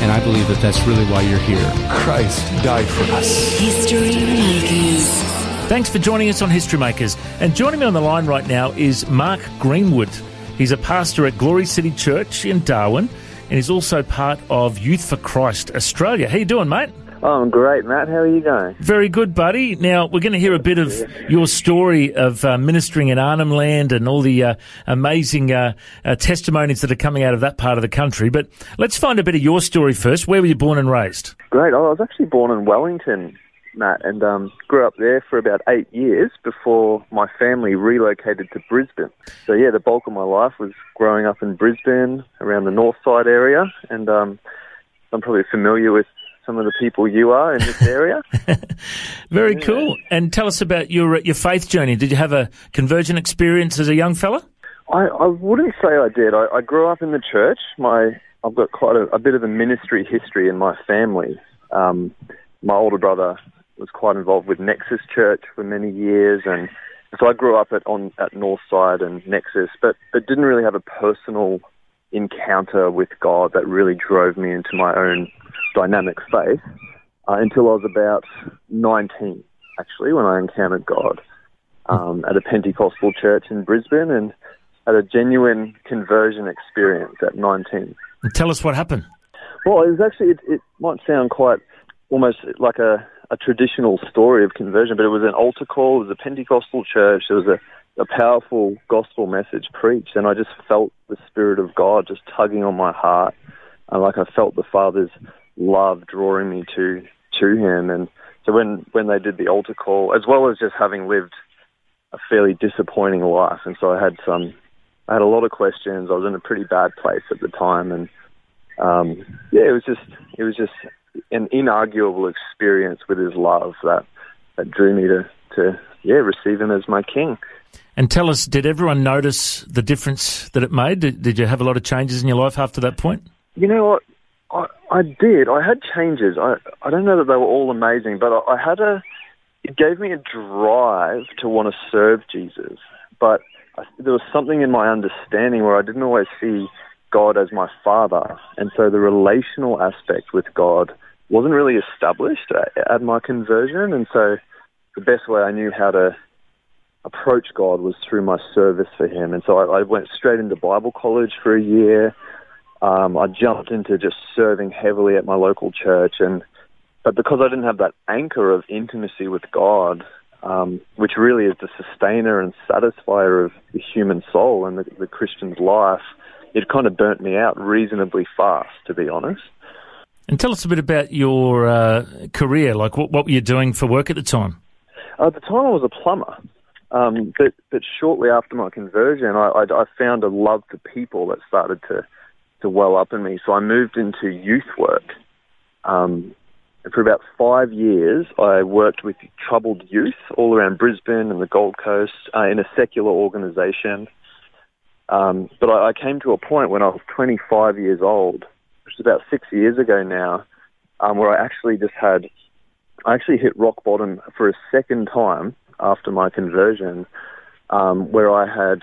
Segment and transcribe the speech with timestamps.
[0.00, 1.72] And I believe that that's really why you're here.
[1.90, 3.58] Christ died for us.
[3.58, 5.06] History Makers.
[5.68, 7.16] Thanks for joining us on History Makers.
[7.38, 10.08] And joining me on the line right now is Mark Greenwood.
[10.58, 13.08] He's a pastor at Glory City Church in Darwin,
[13.44, 16.28] and he's also part of Youth for Christ Australia.
[16.28, 16.90] How you doing, mate?
[17.22, 18.08] Oh, I'm great, Matt.
[18.08, 18.76] How are you going?
[18.80, 19.76] Very good, buddy.
[19.76, 20.90] Now, we're going to hear a bit of
[21.28, 24.54] your story of uh, ministering in Arnhem Land and all the uh,
[24.86, 28.30] amazing uh, uh, testimonies that are coming out of that part of the country.
[28.30, 28.48] But
[28.78, 30.28] let's find a bit of your story first.
[30.28, 31.34] Where were you born and raised?
[31.50, 31.74] Great.
[31.74, 33.38] I was actually born in Wellington,
[33.74, 38.60] Matt, and um, grew up there for about eight years before my family relocated to
[38.66, 39.10] Brisbane.
[39.46, 42.96] So, yeah, the bulk of my life was growing up in Brisbane, around the north
[43.04, 44.38] side area, and um,
[45.12, 46.06] I'm probably familiar with
[46.50, 48.22] some of the people you are in this area.
[49.30, 49.96] Very cool.
[50.10, 51.94] And tell us about your uh, your faith journey.
[51.94, 54.44] Did you have a conversion experience as a young fella?
[54.92, 56.34] I, I wouldn't say I did.
[56.34, 57.60] I, I grew up in the church.
[57.78, 61.38] My I've got quite a, a bit of a ministry history in my family.
[61.70, 62.12] Um,
[62.62, 63.36] my older brother
[63.78, 66.68] was quite involved with Nexus Church for many years, and
[67.20, 70.74] so I grew up at on at Northside and Nexus, but but didn't really have
[70.74, 71.60] a personal
[72.10, 75.30] encounter with God that really drove me into my own
[75.74, 76.60] dynamic faith
[77.28, 78.24] uh, until I was about
[78.68, 79.42] 19,
[79.78, 81.20] actually, when I encountered God
[81.86, 84.32] um, at a Pentecostal church in Brisbane and
[84.86, 87.94] had a genuine conversion experience at 19.
[88.34, 89.04] Tell us what happened.
[89.66, 91.58] Well, it was actually, it, it might sound quite
[92.08, 96.08] almost like a, a traditional story of conversion, but it was an altar call, it
[96.08, 100.50] was a Pentecostal church, there was a, a powerful gospel message preached, and I just
[100.66, 103.34] felt the Spirit of God just tugging on my heart.
[103.90, 105.10] And like I felt the Father's
[105.60, 107.02] love drawing me to
[107.38, 107.90] to Him.
[107.90, 108.08] And
[108.44, 111.34] so when when they did the altar call, as well as just having lived
[112.12, 114.52] a fairly disappointing life, and so I had some,
[115.08, 116.08] I had a lot of questions.
[116.10, 118.08] I was in a pretty bad place at the time, and
[118.78, 120.00] um, yeah, it was just
[120.38, 120.72] it was just
[121.30, 124.06] an inarguable experience with His love that
[124.56, 127.38] that drew me to to yeah receive Him as my King.
[127.96, 131.00] And tell us, did everyone notice the difference that it made?
[131.00, 133.24] Did, did you have a lot of changes in your life after that point?
[133.56, 134.02] You know what?
[134.50, 135.48] I, I did.
[135.48, 136.36] I had changes.
[136.38, 139.02] I I don't know that they were all amazing, but I, I had a.
[139.62, 142.78] It gave me a drive to want to serve Jesus,
[143.20, 143.42] but
[143.78, 146.66] I, there was something in my understanding where I didn't always see
[147.12, 150.92] God as my Father, and so the relational aspect with God
[151.28, 154.36] wasn't really established at, at my conversion, and so
[154.96, 156.16] the best way I knew how to
[157.04, 160.56] approach God was through my service for Him, and so I, I went straight into
[160.56, 162.14] Bible college for a year.
[162.82, 166.42] Um, I jumped into just serving heavily at my local church, and
[167.04, 170.04] but because I didn't have that anchor of intimacy with God,
[170.42, 175.06] um, which really is the sustainer and satisfier of the human soul and the, the
[175.06, 176.00] Christian's life,
[176.54, 179.42] it kind of burnt me out reasonably fast, to be honest.
[180.28, 182.74] And tell us a bit about your uh, career.
[182.74, 184.60] Like, what, what were you doing for work at the time?
[185.18, 186.36] At the time, I was a plumber.
[186.92, 191.26] Um, but, but shortly after my conversion, I, I, I found a love for people
[191.28, 192.06] that started to
[192.62, 193.38] to well up in me.
[193.44, 195.04] So I moved into youth work.
[195.84, 196.34] Um,
[196.94, 199.16] for about five years, I worked with
[199.46, 204.08] troubled youth all around Brisbane and the Gold Coast uh, in a secular organisation.
[205.10, 208.44] Um, but I, I came to a point when I was 25 years old,
[208.84, 210.44] which is about six years ago now,
[211.00, 212.30] um, where I actually just had,
[213.04, 217.06] I actually hit rock bottom for a second time after my conversion,
[217.70, 218.82] um, where I had,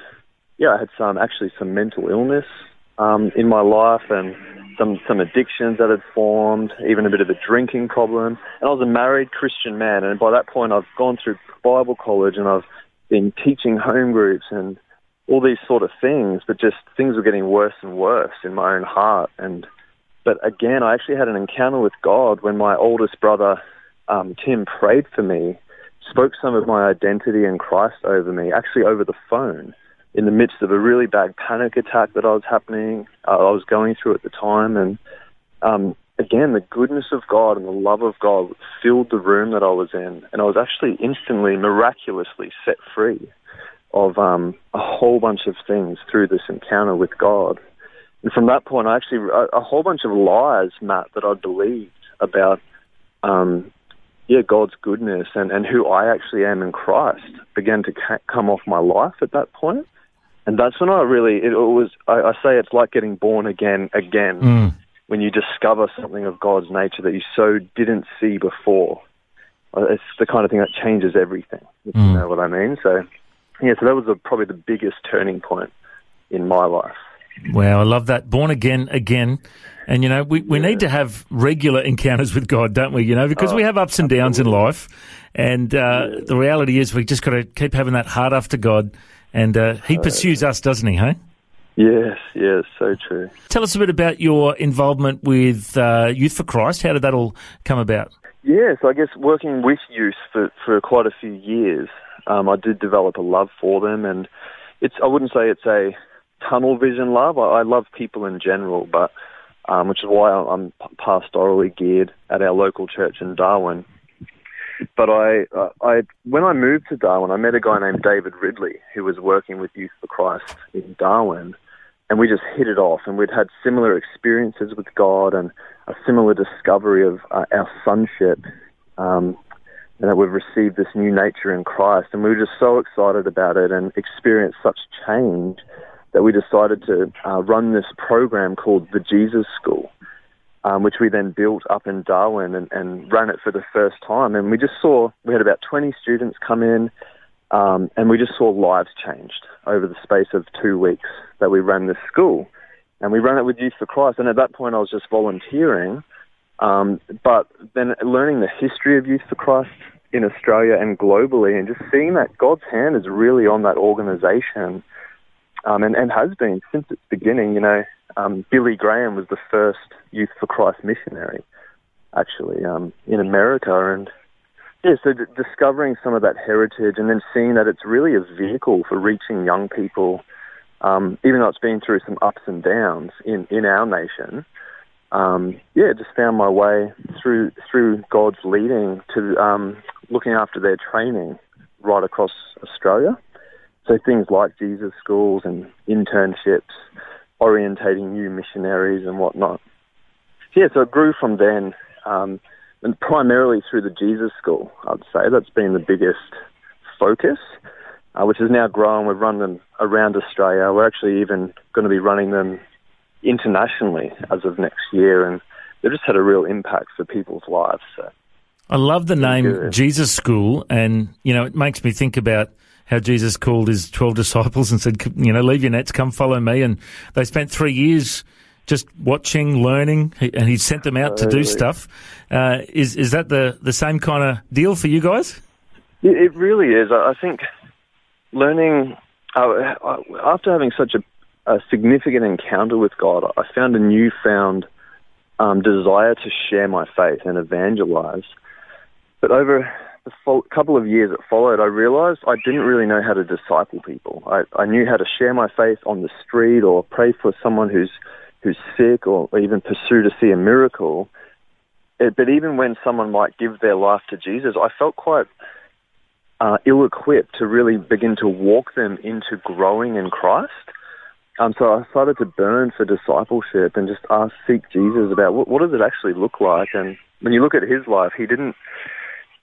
[0.58, 2.46] yeah, I had some actually some mental illness
[2.98, 4.36] um, in my life and
[4.78, 8.38] some some addictions that had formed, even a bit of a drinking problem.
[8.62, 11.96] And I was a married Christian man, and by that point, I've gone through Bible
[11.96, 12.64] college and I've
[13.10, 14.78] been teaching home groups and
[15.28, 16.42] all these sort of things.
[16.46, 19.66] But just things were getting worse and worse in my own heart, and
[20.24, 23.62] but again, I actually had an encounter with God when my oldest brother,
[24.10, 25.58] um, Tim, prayed for me,
[26.10, 29.74] spoke some of my identity in Christ over me, actually over the phone,
[30.18, 33.52] in the midst of a really bad panic attack that I was happening, uh, I
[33.52, 34.98] was going through at the time, and
[35.62, 39.62] um, again, the goodness of God and the love of God filled the room that
[39.62, 43.32] I was in, and I was actually instantly, miraculously set free
[43.94, 47.60] of um, a whole bunch of things through this encounter with God.
[48.24, 51.36] And from that point, I actually a, a whole bunch of lies, Matt, that I
[51.36, 52.60] believed about,
[53.22, 53.72] um,
[54.28, 57.24] yeah, God's goodness and and who I actually am in Christ
[57.56, 59.88] began to ca- come off my life at that point.
[60.48, 61.92] And that's when I really it, was.
[62.08, 64.42] I, I say it's like getting born again, again.
[64.42, 64.74] Mm.
[65.06, 69.04] When you discover something of God's nature that you so didn't see before,
[69.74, 71.66] Uh, it's the kind of thing that changes everything.
[71.86, 72.08] Mm.
[72.08, 72.78] you know what I mean?
[72.82, 73.04] So,
[73.62, 73.74] yeah.
[73.80, 75.72] So that was the, probably the biggest turning point
[76.30, 76.96] in my life.
[77.52, 78.30] Wow, I love that.
[78.30, 79.40] Born again, again.
[79.88, 83.04] And, you know, we, we need to have regular encounters with God, don't we?
[83.04, 84.88] You know, because we have ups and downs in life.
[85.36, 88.98] And uh, the reality is we just got to keep having that heart after God.
[89.38, 91.16] And uh, He pursues us, doesn't He, hey?
[91.76, 93.30] Yes, yes, so true.
[93.50, 96.82] Tell us a bit about your involvement with uh, Youth for Christ.
[96.82, 98.12] How did that all come about?
[98.42, 101.88] Yeah, so I guess working with youth for, for quite a few years,
[102.26, 104.28] um, I did develop a love for them, and
[104.82, 105.92] it's I wouldn't say it's a
[106.50, 107.38] tunnel vision love.
[107.38, 109.12] I, I love people in general, but
[109.70, 113.86] um, which is why I'm pastorally geared at our local church in Darwin.
[114.96, 118.34] But I, uh, I when I moved to Darwin, I met a guy named David
[118.42, 121.56] Ridley who was working with Youth for Christ in Darwin,
[122.10, 125.52] and we just hit it off, and we'd had similar experiences with God and
[125.88, 128.40] a similar discovery of uh, our sonship,
[128.98, 129.38] um,
[130.00, 133.26] and that we've received this new nature in Christ, and we were just so excited
[133.26, 135.60] about it and experienced such change
[136.14, 139.92] that we decided to uh, run this program called the Jesus School,
[140.68, 143.96] um, which we then built up in Darwin and, and ran it for the first
[144.06, 144.36] time.
[144.36, 146.92] And we just saw we had about 20 students come in,
[147.52, 151.08] um, and we just saw lives changed over the space of two weeks
[151.40, 152.48] that we ran this school.
[153.00, 154.20] And we ran it with Youth for Christ.
[154.20, 156.04] And at that point, I was just volunteering.
[156.60, 159.70] Um, but then learning the history of Youth for Christ
[160.12, 164.84] in Australia and globally, and just seeing that God's hand is really on that organization
[165.64, 167.54] um, and, and has been since its beginning.
[167.54, 167.84] You know,
[168.18, 169.80] um, Billy Graham was the first
[170.12, 171.44] Youth for Christ missionary,
[172.18, 173.94] actually, um, in America.
[173.94, 174.10] And
[174.84, 178.22] yeah, so d- discovering some of that heritage and then seeing that it's really a
[178.22, 180.22] vehicle for reaching young people,
[180.82, 184.46] um, even though it's been through some ups and downs in, in our nation.
[185.12, 186.92] Um, yeah, just found my way
[187.22, 189.78] through through God's leading to um,
[190.10, 191.40] looking after their training
[191.82, 192.32] right across
[192.62, 193.18] Australia.
[193.88, 196.76] So things like Jesus schools and internships,
[197.42, 199.62] orientating new missionaries and whatnot.
[200.56, 201.74] Yeah, so it grew from then,
[202.06, 202.40] um,
[202.82, 204.72] and primarily through the Jesus School.
[204.88, 206.18] I'd say that's been the biggest
[207.00, 207.38] focus,
[208.16, 209.06] uh, which has now grown.
[209.06, 210.74] We've run them around Australia.
[210.74, 212.60] We're actually even going to be running them
[213.22, 215.42] internationally as of next year, and
[215.82, 217.84] they've just had a real impact for people's lives.
[217.96, 218.10] So.
[218.70, 219.72] I love the name good.
[219.72, 222.50] Jesus School, and you know it makes me think about
[222.88, 226.40] how Jesus called his twelve disciples and said, "You know, leave your nets, come follow
[226.40, 226.80] me." And
[227.14, 228.24] they spent three years
[228.66, 231.88] just watching, learning, and he sent them out to do stuff.
[232.32, 235.40] Uh, is is that the the same kind of deal for you guys?
[236.04, 236.92] It, really is.
[236.92, 237.42] I I think
[238.32, 238.98] learning
[239.36, 239.76] uh,
[240.24, 244.66] after having such a, a significant encounter with God, I found a newfound
[245.40, 248.24] um, desire to share my faith and evangelize.
[249.22, 249.72] But over
[250.08, 253.26] the fo- couple of years that followed, I realized I didn't really know how to
[253.26, 254.24] disciple people.
[254.26, 257.70] I, I knew how to share my faith on the street or pray for someone
[257.70, 257.92] who's
[258.42, 261.10] who's sick or even pursue to see a miracle.
[262.00, 265.26] It, but even when someone might give their life to Jesus, I felt quite
[266.40, 270.52] uh, ill-equipped to really begin to walk them into growing in Christ.
[271.40, 275.48] Um, so I started to burn for discipleship and just ask, seek Jesus about what,
[275.48, 276.70] what does it actually look like.
[276.74, 278.56] And when you look at his life, he didn't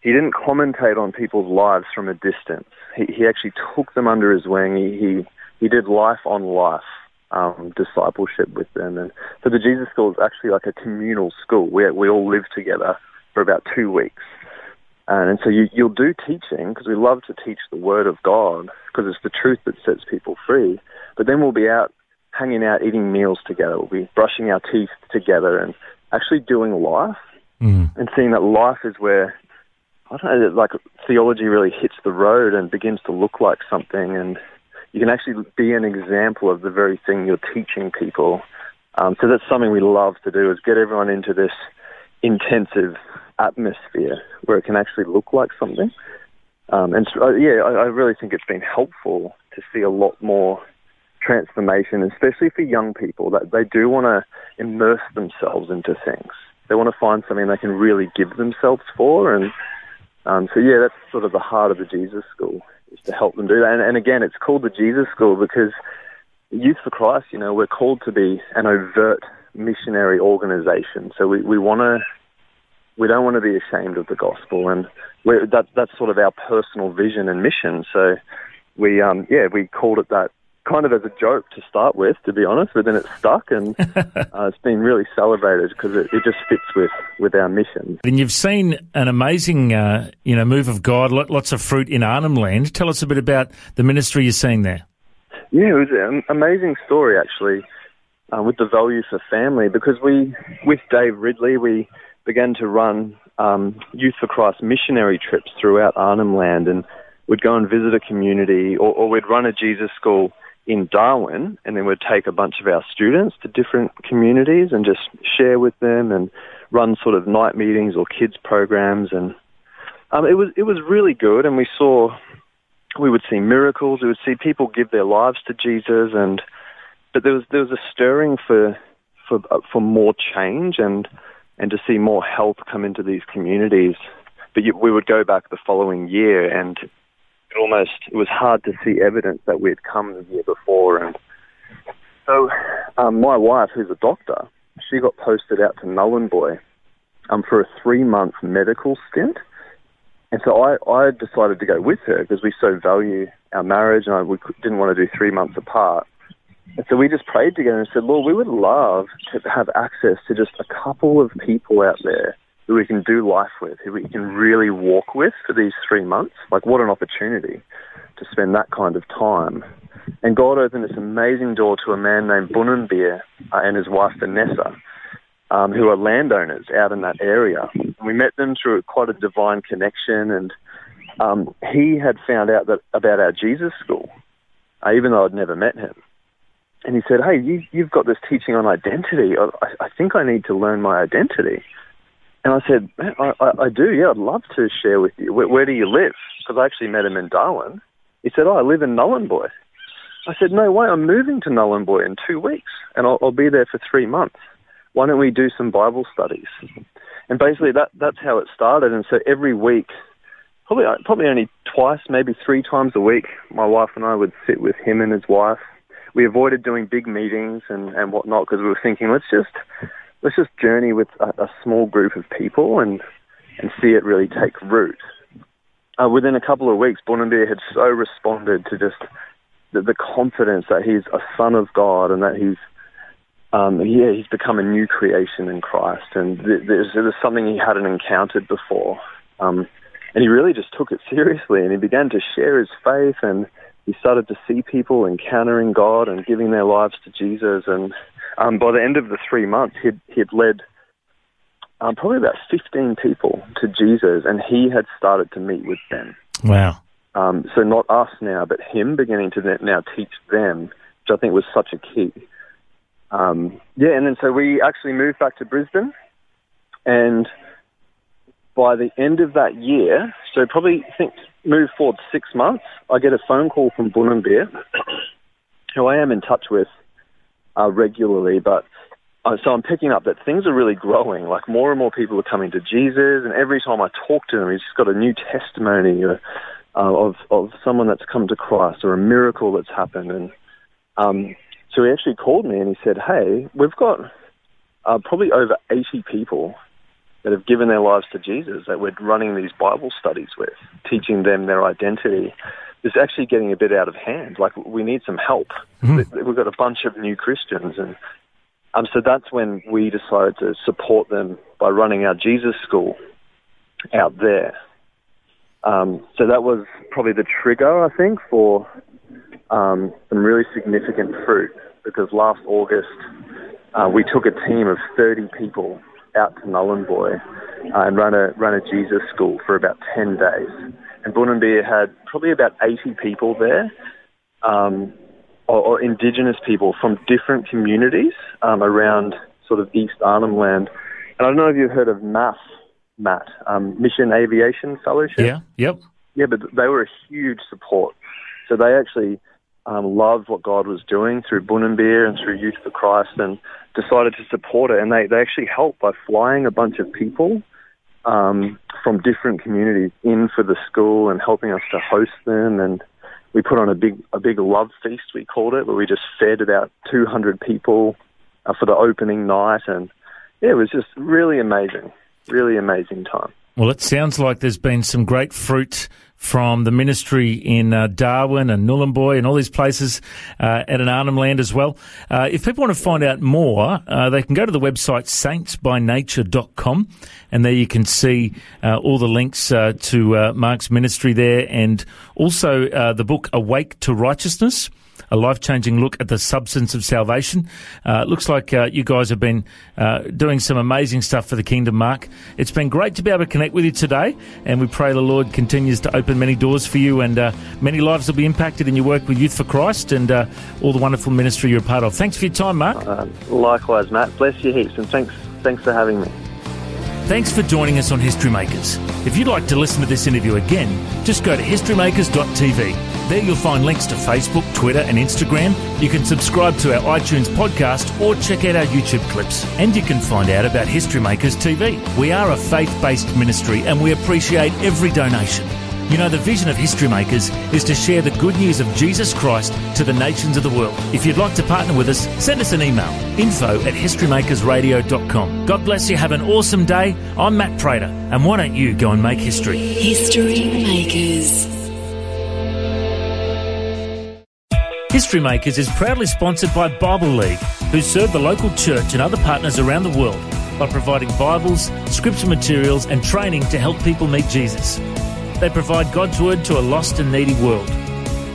[0.05, 2.69] he didn't commentate on people's lives from a distance.
[2.95, 4.77] He, he actually took them under his wing.
[4.77, 5.27] He he,
[5.61, 6.83] he did life on life
[7.31, 8.99] um, discipleship with them.
[8.99, 9.11] And
[9.43, 11.69] so the Jesus School is actually like a communal school.
[11.69, 12.97] We we all live together
[13.33, 14.23] for about two weeks.
[15.09, 18.23] And, and so you, you'll do teaching because we love to teach the Word of
[18.23, 20.79] God because it's the truth that sets people free.
[21.17, 21.93] But then we'll be out
[22.31, 23.79] hanging out, eating meals together.
[23.79, 25.75] We'll be brushing our teeth together and
[26.13, 27.17] actually doing life
[27.63, 27.97] Mm.
[27.97, 29.35] and seeing that life is where
[30.15, 30.71] I don't know, like
[31.07, 34.39] theology really hits the road and begins to look like something, and
[34.93, 38.43] you can actually be an example of the very thing you're teaching people
[38.97, 41.51] Um, so that's something we love to do is get everyone into this
[42.23, 42.97] intensive
[43.39, 45.91] atmosphere where it can actually look like something.
[46.71, 49.91] Um, and so, uh, yeah, I, I really think it's been helpful to see a
[49.91, 50.63] lot more
[51.21, 56.33] transformation, especially for young people that they do want to immerse themselves into things.
[56.69, 59.51] They want to find something they can really give themselves for, and
[60.27, 62.61] um, so yeah, that's sort of the heart of the Jesus School
[62.93, 63.73] is to help them do that.
[63.73, 65.73] And, and again, it's called the Jesus School because
[66.51, 69.23] Youth for Christ, you know, we're called to be an overt
[69.55, 71.13] missionary organization.
[71.19, 71.99] So we, we want to,
[72.97, 74.87] we don't want to be ashamed of the gospel, and
[75.25, 77.85] that that's sort of our personal vision and mission.
[77.93, 78.17] So
[78.77, 80.31] we, um, yeah, we called it that
[80.65, 83.51] kind of as a joke to start with, to be honest, but then it stuck
[83.51, 87.99] and uh, it's been really celebrated because it, it, just fits with, with our mission.
[88.05, 92.03] And you've seen an amazing, uh, you know, move of God, lots of fruit in
[92.03, 92.75] Arnhem Land.
[92.75, 94.87] Tell us a bit about the ministry you're seeing there.
[95.51, 97.65] Yeah, it was an amazing story actually
[98.33, 101.89] uh, with the value for family because we, with Dave Ridley, we
[102.25, 106.85] began to run um, Youth for Christ missionary trips throughout Arnhem Land and
[107.27, 110.33] we'd go and visit a community or, or we'd run a Jesus school
[110.67, 114.85] in Darwin, and then we'd take a bunch of our students to different communities and
[114.85, 115.01] just
[115.37, 116.31] share with them and
[116.71, 119.35] run sort of night meetings or kids programs, and
[120.11, 121.45] um, it was it was really good.
[121.45, 122.17] And we saw
[122.99, 126.41] we would see miracles, we would see people give their lives to Jesus, and
[127.13, 128.79] but there was there was a stirring for
[129.29, 131.07] for uh, for more change and
[131.59, 133.95] and to see more help come into these communities.
[134.55, 136.79] But we would go back the following year and
[137.55, 141.03] it almost it was hard to see evidence that we had come the year before.
[141.03, 141.17] And
[142.27, 142.51] so,
[142.97, 144.49] um, my wife, who's a doctor,
[144.91, 146.59] she got posted out to Nhulunbuy
[147.31, 149.39] um, for a three month medical stint.
[150.33, 154.07] And so I, I decided to go with her because we so value our marriage
[154.07, 156.07] and I, we didn't want to do three months apart.
[156.77, 160.17] And so we just prayed together and said, Lord, we would love to have access
[160.27, 163.93] to just a couple of people out there who we can do life with, who
[163.93, 166.35] we can really walk with for these three months.
[166.51, 167.63] Like, what an opportunity
[168.17, 169.65] to spend that kind of time.
[170.23, 173.21] And God opened this amazing door to a man named Bunambir
[173.53, 174.75] uh, and his wife Vanessa,
[175.51, 177.71] um, who are landowners out in that area.
[178.05, 180.53] We met them through quite a divine connection, and
[181.21, 184.09] um, he had found out that about our Jesus school,
[184.83, 185.95] uh, even though I'd never met him.
[186.85, 189.37] And he said, "Hey, you, you've got this teaching on identity.
[189.39, 191.63] I, I think I need to learn my identity."
[192.45, 195.33] And I said, I, I, I, do, yeah, I'd love to share with you.
[195.33, 196.13] Where, where do you live?
[196.39, 197.81] Because I actually met him in Darwin.
[198.23, 199.49] He said, oh, I live in Nhulunbuy.
[200.27, 203.49] I said, no way, I'm moving to Nhulunbuy in two weeks, and I'll, I'll be
[203.49, 204.37] there for three months.
[204.93, 206.47] Why don't we do some Bible studies?
[207.29, 208.93] And basically, that, that's how it started.
[208.93, 209.89] And so every week,
[210.67, 214.61] probably probably only twice, maybe three times a week, my wife and I would sit
[214.61, 215.59] with him and his wife.
[216.15, 219.49] We avoided doing big meetings and, and whatnot because we were thinking, let's just
[220.25, 223.01] let's just journey with a, a small group of people and
[223.59, 224.99] and see it really take root.
[226.03, 228.97] Uh, within a couple of weeks, Bunambir had so responded to just
[229.73, 232.57] the, the, confidence that he's a son of God and that he's
[233.53, 237.87] um, yeah he's become a new creation in Christ and there's, there's something he hadn't
[237.87, 238.99] encountered before.
[239.39, 239.69] Um,
[240.15, 243.47] and he really just took it seriously and he began to share his faith and
[243.87, 247.93] he started to see people encountering God and giving their lives to Jesus and
[248.39, 250.61] um, by the end of the three months, he'd, he'd led
[251.81, 256.17] um, probably about 15 people to Jesus, and he had started to meet with them.
[256.43, 256.79] Wow.
[257.15, 261.33] Um, so not us now, but him beginning to now teach them, which I think
[261.33, 262.13] was such a key.
[263.11, 265.93] Um, yeah, and then so we actually moved back to Brisbane,
[266.85, 267.29] and
[268.57, 271.13] by the end of that year, so probably think
[271.45, 274.51] move forward six months, I get a phone call from Bunambir,
[275.75, 276.69] who I am in touch with
[277.57, 278.65] uh, regularly, but
[279.25, 281.25] uh, so I'm picking up that things are really growing.
[281.25, 284.39] Like more and more people are coming to Jesus, and every time I talk to
[284.39, 286.19] them, he's just got a new testimony uh,
[286.77, 290.11] of of someone that's come to Christ or a miracle that's happened.
[290.11, 290.31] And
[290.97, 291.37] um,
[291.75, 294.01] so he actually called me and he said, "Hey, we've got
[294.85, 296.55] uh, probably over 80 people
[297.23, 300.53] that have given their lives to Jesus that we're running these Bible studies with,
[300.91, 302.35] teaching them their identity."
[302.85, 304.37] Is actually getting a bit out of hand.
[304.39, 305.49] Like we need some help.
[305.83, 306.27] Mm-hmm.
[306.27, 307.97] We've got a bunch of new Christians, and
[308.75, 312.97] um, so that's when we decided to support them by running our Jesus school
[313.93, 314.55] out there.
[315.65, 318.69] Um, so that was probably the trigger, I think, for
[319.51, 321.53] um, some really significant fruit.
[321.85, 322.89] Because last August,
[323.75, 325.81] uh, we took a team of 30 people
[326.17, 327.21] out to Nhulunbuy
[327.75, 330.75] uh, and ran a ran a Jesus school for about 10 days
[331.05, 333.73] and Bunambir had probably about 80 people there.
[334.43, 334.93] Um,
[335.47, 339.15] or, or Indigenous people from different communities um, around
[339.47, 340.71] sort of East Arnhem Land.
[341.19, 342.37] And I don't know if you've heard of MAF,
[342.99, 345.19] Matt, um, Mission Aviation Fellowship.
[345.19, 345.81] Yeah, yep.
[346.15, 347.95] Yeah, but they were a huge support.
[348.49, 349.21] So they actually
[349.67, 353.39] um, loved what God was doing through Bunambir and through Youth for Christ and
[353.75, 354.79] decided to support it.
[354.79, 357.43] And they, they actually helped by flying a bunch of people
[358.05, 362.61] um, from different communities in for the school and helping us to host them.
[362.61, 362.83] And
[363.33, 366.03] we put on a big a big love feast, we called it, where we just
[366.19, 367.97] fed about 200 people
[368.47, 369.63] uh, for the opening night.
[369.67, 369.91] And
[370.41, 371.93] yeah, it was just really amazing,
[372.29, 373.33] really amazing time.
[373.57, 378.51] Well, it sounds like there's been some great fruit from the ministry in uh, Darwin
[378.51, 380.01] and Nhulunbuy and all these places
[380.41, 381.77] uh, at an Arnhem Land as well.
[382.11, 385.05] Uh, if people want to find out more, uh, they can go to the website
[385.05, 386.89] saintsbynature.com
[387.31, 388.35] and there you can see
[388.65, 391.85] uh, all the links uh, to Mark's ministry there and
[392.17, 394.69] also the book Awake to Righteousness
[395.11, 397.49] a life changing look at the substance of salvation.
[397.85, 399.45] Uh, looks like uh, you guys have been
[399.77, 402.09] uh, doing some amazing stuff for the kingdom, Mark.
[402.37, 405.01] It's been great to be able to connect with you today, and we pray the
[405.01, 408.69] Lord continues to open many doors for you, and uh, many lives will be impacted
[408.69, 410.27] in your work with Youth for Christ and uh,
[410.63, 411.95] all the wonderful ministry you're a part of.
[411.95, 412.77] Thanks for your time, Mark.
[412.87, 414.17] Uh, likewise, Matt.
[414.17, 416.09] Bless you heaps, and thanks, thanks for having me.
[417.07, 418.79] Thanks for joining us on History Makers.
[419.07, 422.94] If you'd like to listen to this interview again, just go to historymakers.tv.
[423.09, 425.55] There you'll find links to Facebook, Twitter, and Instagram.
[425.81, 429.45] You can subscribe to our iTunes podcast or check out our YouTube clips.
[429.59, 431.79] And you can find out about History Makers TV.
[431.99, 435.47] We are a faith based ministry and we appreciate every donation.
[435.91, 439.13] You know, the vision of History Makers is to share the good news of Jesus
[439.13, 440.75] Christ to the nations of the world.
[440.95, 442.89] If you'd like to partner with us, send us an email
[443.21, 445.47] info at historymakersradio.com.
[445.47, 445.99] God bless you.
[445.99, 446.97] Have an awesome day.
[447.19, 449.59] I'm Matt Prater, and why don't you go and make history?
[449.59, 451.64] History Makers.
[454.95, 457.41] History Makers is proudly sponsored by Bible League,
[457.73, 460.21] who serve the local church and other partners around the world
[460.57, 464.77] by providing Bibles, scripture materials, and training to help people meet Jesus.
[465.41, 467.67] They provide God's Word to a lost and needy world.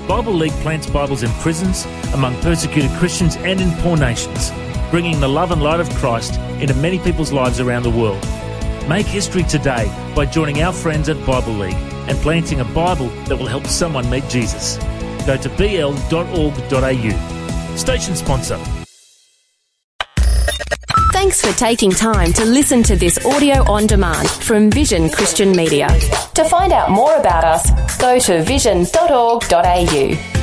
[0.06, 4.52] Bible League plants Bibles in prisons, among persecuted Christians, and in poor nations,
[4.92, 8.22] bringing the love and light of Christ into many people's lives around the world.
[8.90, 11.74] Make history today by joining our friends at Bible League
[12.10, 14.78] and planting a Bible that will help someone meet Jesus.
[15.30, 17.12] Go to bl.org.au.
[17.76, 18.58] Station sponsor.
[21.14, 25.88] Thanks for taking time to listen to this audio on demand from Vision Christian Media.
[26.34, 30.39] To find out more about us, go to vision.org.au.